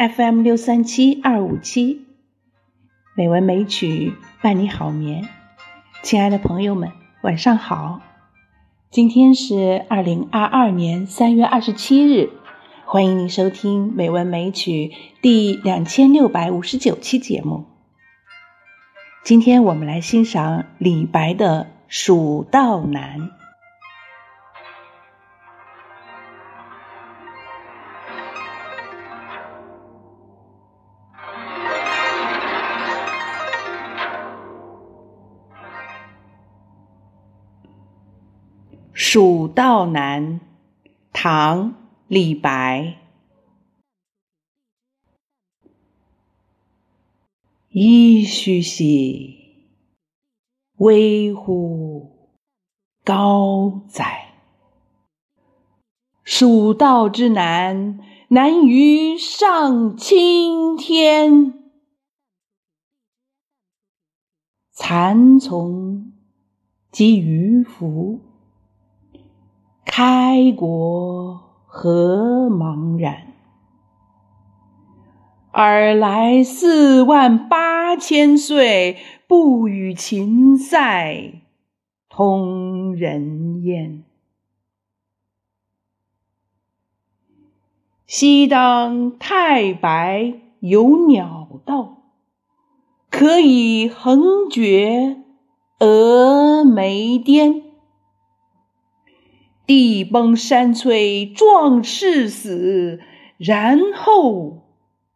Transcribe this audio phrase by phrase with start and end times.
[0.00, 2.06] FM 六三七二五七，
[3.14, 5.28] 美文美曲伴你好眠。
[6.02, 6.90] 亲爱的朋友们，
[7.20, 8.00] 晚上好！
[8.90, 12.30] 今天是二零二二年三月二十七日，
[12.86, 14.88] 欢迎您收听《美文美曲》
[15.20, 17.66] 第两千六百五十九期节目。
[19.22, 23.20] 今天我们来欣赏李白的《蜀道难》。
[39.02, 40.40] 《蜀道难》
[41.10, 41.70] 唐·
[42.06, 42.98] 李白，
[47.70, 49.38] 噫吁兮，
[50.76, 52.28] 危乎
[53.02, 54.34] 高哉！
[56.22, 61.54] 蜀道之难，难于上青天。
[64.72, 66.12] 蚕丛
[66.92, 68.20] 及鱼凫。
[70.02, 73.34] 开国何茫然！
[75.52, 78.96] 尔来四万八千岁，
[79.28, 81.42] 不与秦塞
[82.08, 84.04] 通人烟。
[88.06, 92.04] 西当太白有鸟道，
[93.10, 95.18] 可以横绝
[95.78, 97.64] 峨眉巅。
[99.70, 102.98] 地崩山摧壮士死，
[103.36, 104.64] 然后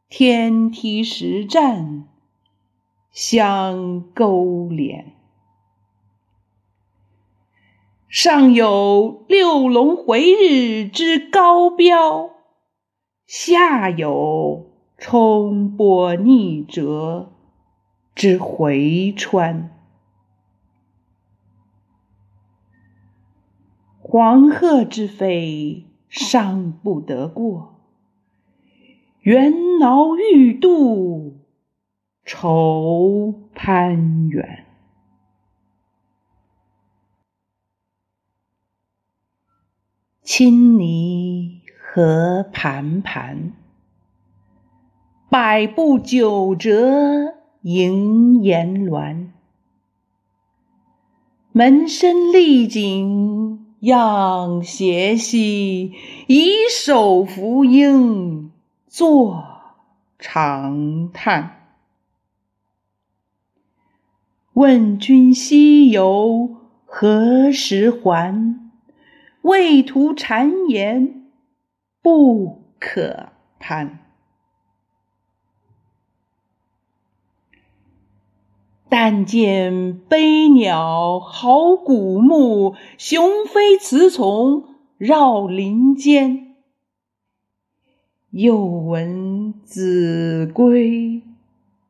[0.09, 2.05] 天梯石栈
[3.11, 5.13] 相勾连。
[8.09, 12.31] 上有六龙回日之高标，
[13.27, 14.67] 下有
[14.97, 17.33] 冲波逆折
[18.15, 19.74] 之回川。
[24.17, 27.81] 黄鹤之飞尚不得过，
[29.23, 31.41] 猿猱欲度
[32.25, 34.67] 愁攀援。
[40.23, 43.53] 青泥何盘盘，
[45.29, 49.33] 百步九折萦岩峦。
[51.51, 53.64] 门深丽景。
[53.85, 55.93] 仰斜兮，
[56.27, 58.51] 以手扶膺，
[58.87, 59.45] 坐
[60.19, 61.77] 长叹。
[64.55, 66.57] 问君西游
[66.87, 68.59] 何时还？
[69.43, 71.29] 畏途谗言
[72.01, 73.29] 不可
[73.59, 74.04] 攀。
[78.97, 84.69] 但见悲鸟号古木，雄飞雌从
[84.99, 86.55] 绕林间。
[88.31, 91.25] 又闻子规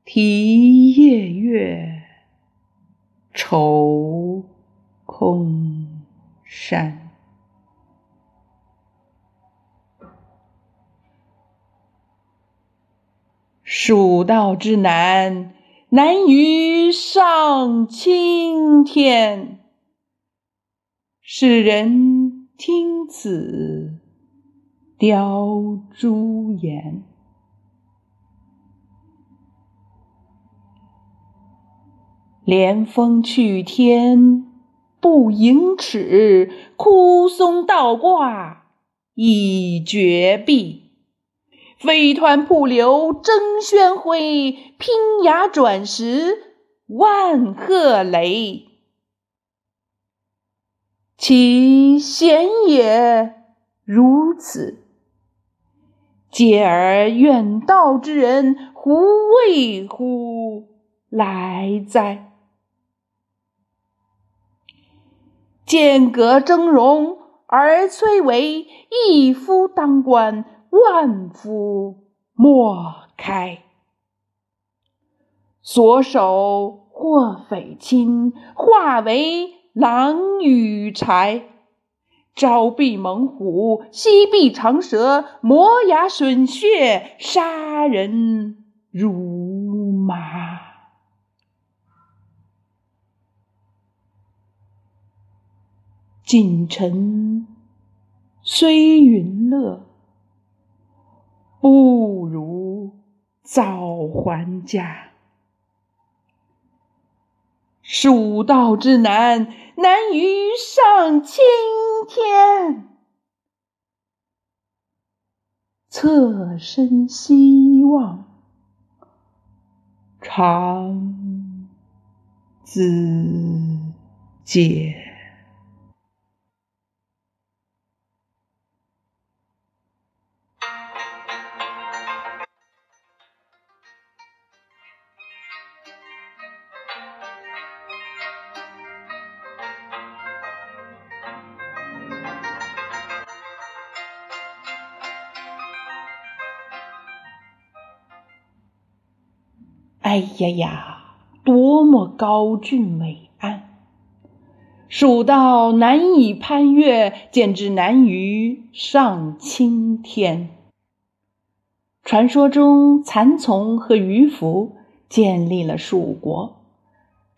[0.06, 2.04] 啼夜月，
[3.34, 4.42] 愁
[5.04, 5.86] 空
[6.42, 7.10] 山。
[13.62, 15.52] 蜀道之难。
[15.94, 19.60] 难于上青天，
[21.20, 24.00] 使人听此
[24.98, 27.04] 凋朱颜。
[32.44, 34.44] 连峰去天
[35.00, 38.64] 不盈尺，枯松倒挂
[39.14, 40.83] 倚绝壁。
[41.84, 44.16] 飞湍瀑流争喧哗，
[44.78, 46.38] 拼崖转石
[46.86, 48.68] 万壑雷。
[51.18, 53.34] 其险也
[53.84, 54.82] 如此，
[56.32, 58.94] 嗟而远道之人胡
[59.46, 60.66] 为乎
[61.10, 62.32] 来哉？
[65.66, 68.66] 剑阁峥嵘而崔嵬，
[69.10, 70.53] 一夫当关。
[70.74, 73.62] 万夫莫开，
[75.62, 81.42] 所守或匪亲，化为狼与豺；
[82.34, 90.58] 朝避猛虎，夕避长蛇，磨牙吮血，杀人如麻。
[96.24, 97.46] 锦城
[98.42, 99.93] 虽云乐。
[101.64, 102.92] 不如
[103.42, 105.12] 早还家。
[107.80, 109.46] 蜀道之难，
[109.76, 111.42] 难于上青
[112.06, 112.86] 天。
[115.88, 118.26] 侧身西望，
[120.20, 121.56] 长
[122.62, 123.94] 自
[124.44, 125.03] 见。
[150.04, 151.04] 哎呀呀，
[151.44, 153.62] 多么高峻伟岸！
[154.86, 160.50] 蜀道难以攀越，简直难于上青天。
[162.02, 164.72] 传说中，蚕丛和鱼凫
[165.08, 166.60] 建立了蜀国，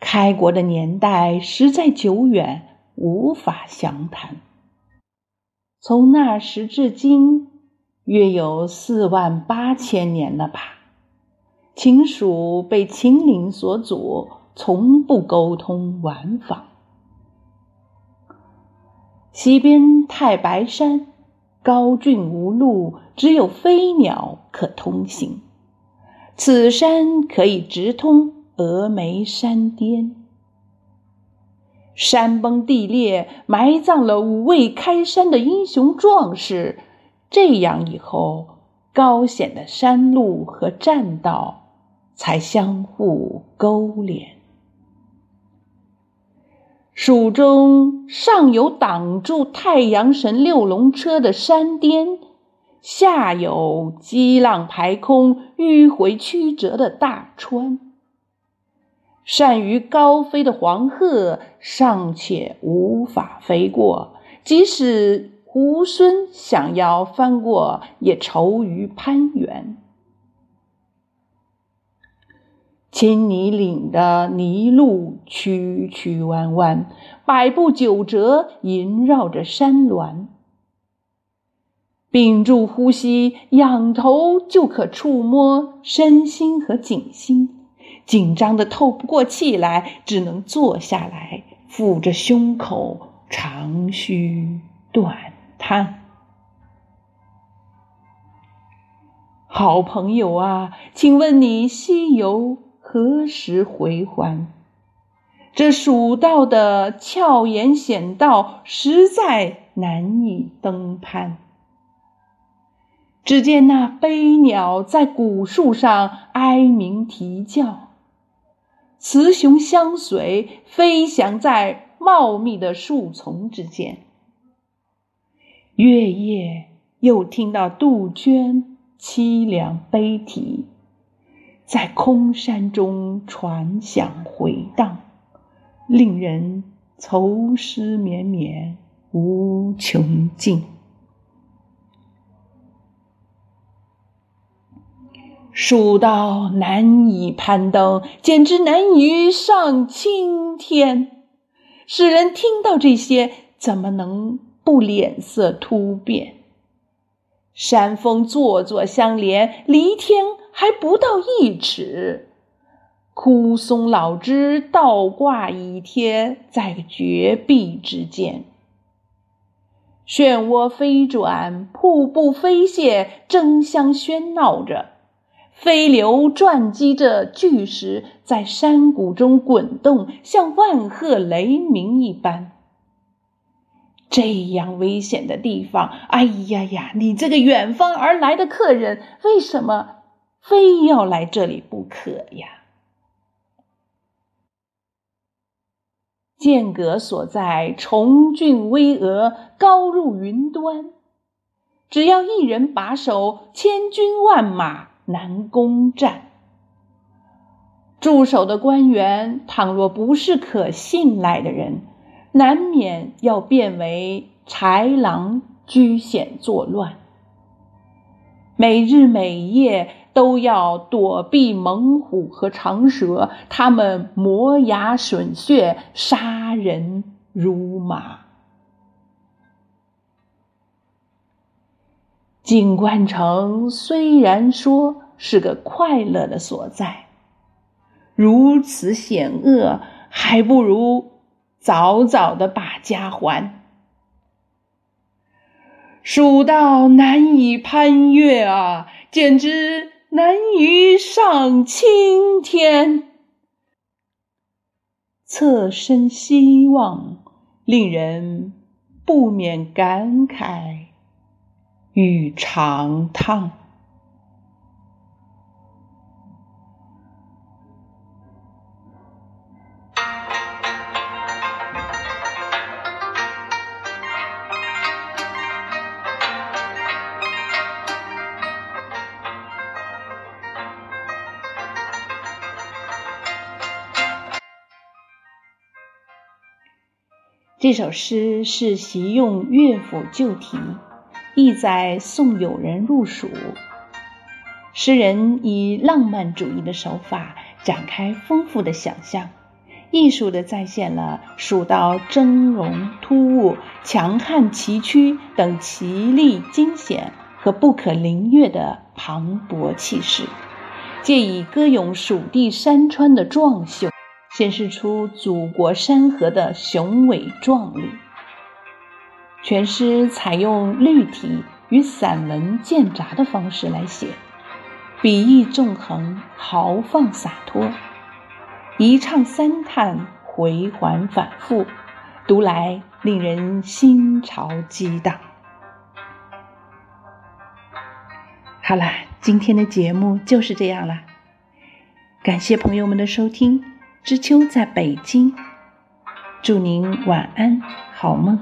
[0.00, 4.38] 开国的年代实在久远，无法详谈。
[5.80, 7.46] 从那时至今，
[8.06, 10.75] 约有四万八千年了吧。
[11.76, 16.64] 秦蜀被秦岭所阻，从不沟通往访。
[19.30, 21.08] 西边太白山
[21.62, 25.42] 高峻无路，只有飞鸟可通行。
[26.34, 30.16] 此山可以直通峨眉山巅。
[31.94, 36.78] 山崩地裂，埋葬了五位开山的英雄壮士。
[37.28, 38.46] 这样以后，
[38.94, 41.64] 高险的山路和栈道。
[42.16, 44.30] 才相互勾连。
[46.92, 52.18] 蜀中上有挡住太阳神六龙车的山巅，
[52.80, 57.78] 下有激浪排空、迂回曲折的大川。
[59.24, 69.76] 善于高飞的黄鹤尚且无法飞过，即使猢狲想要翻过，也愁于攀援。
[72.96, 76.88] 青泥岭的泥路曲曲弯弯，
[77.26, 80.28] 百步九折，萦绕着山峦。
[82.10, 87.66] 屏住呼吸，仰头就可触摸身心和颈心，
[88.06, 94.58] 紧张的透不过气来，只能坐下来，抚着胸口，长吁
[94.90, 96.02] 短叹。
[99.46, 102.56] 好朋友啊，请问你西游？
[102.88, 104.46] 何时回还？
[105.52, 111.36] 这蜀道的峭岩险道，实在难以登攀。
[113.24, 117.88] 只见那悲鸟在古树上哀鸣啼叫，
[119.00, 123.98] 雌雄相随，飞翔在茂密的树丛之间。
[125.74, 126.66] 月夜
[127.00, 130.66] 又听到杜鹃凄凉悲啼。
[131.66, 134.98] 在空山中传响回荡，
[135.88, 136.62] 令人
[136.96, 138.78] 愁思绵绵
[139.10, 140.62] 无穷尽。
[145.50, 151.10] 蜀道难以攀登，简直难于上青天。
[151.88, 156.34] 使人听到这些，怎么能不脸色突变？
[157.54, 160.24] 山峰座座相连，离天。
[160.58, 162.30] 还不到一尺，
[163.12, 168.44] 枯松老枝倒挂倚贴在绝壁之间。
[170.08, 174.86] 漩涡飞转，瀑布飞泻，争相喧闹着；
[175.52, 182.52] 飞流撞击着巨石，在山谷中滚动，像万壑雷鸣一般。
[184.08, 186.92] 这样危险的地方，哎呀呀！
[186.94, 189.95] 你这个远方而来的客人，为什么？
[190.48, 192.46] 非要来这里不可呀！
[196.38, 200.92] 剑阁所在，重峻巍峨，高入云端。
[201.90, 206.30] 只要一人把守，千军万马难攻占。
[207.98, 211.80] 驻守的官员，倘若不是可信赖的人，
[212.30, 217.00] 难免要变为豺狼，居险作乱。
[218.54, 219.90] 每日每夜。
[220.16, 227.04] 都要躲避猛虎和长蛇，他们磨牙吮血，杀人
[227.34, 228.20] 如麻。
[232.42, 237.08] 锦官城虽然说是个快乐的所在，
[238.14, 241.12] 如此险恶，还不如
[241.58, 243.60] 早早的把家还。
[246.02, 253.08] 蜀道难以攀越啊，简直难于上青天。
[255.24, 257.24] 侧身希望，
[257.64, 258.52] 令人
[259.04, 260.86] 不免感慨
[261.92, 263.65] 与长叹。
[287.58, 290.58] 这首诗是习用乐府旧题，
[291.34, 293.30] 意在送友人入蜀。
[294.74, 299.30] 诗人以浪漫主义的手法展开丰富的想象，
[299.90, 310.24] 艺术地再现了蜀道峥嵘突兀、强悍崎岖等奇丽惊险和不可凌越的磅礴气势，
[311.00, 313.88] 借以歌咏蜀地山川的壮秀。
[314.36, 317.90] 显示出祖国山河的雄伟壮丽。
[319.42, 324.08] 全诗采用律体与散文间杂的方式来写，
[325.00, 327.70] 笔意纵横，豪放洒脱，
[328.76, 331.64] 一唱三叹，回环反复，
[332.26, 335.18] 读来令人心潮激荡。
[338.60, 338.84] 好了，
[339.22, 341.04] 今天的节目就是这样了，
[342.22, 343.75] 感谢朋友们的收听。
[344.06, 345.34] 知秋在北京，
[346.40, 347.60] 祝您晚安，
[347.92, 348.38] 好梦。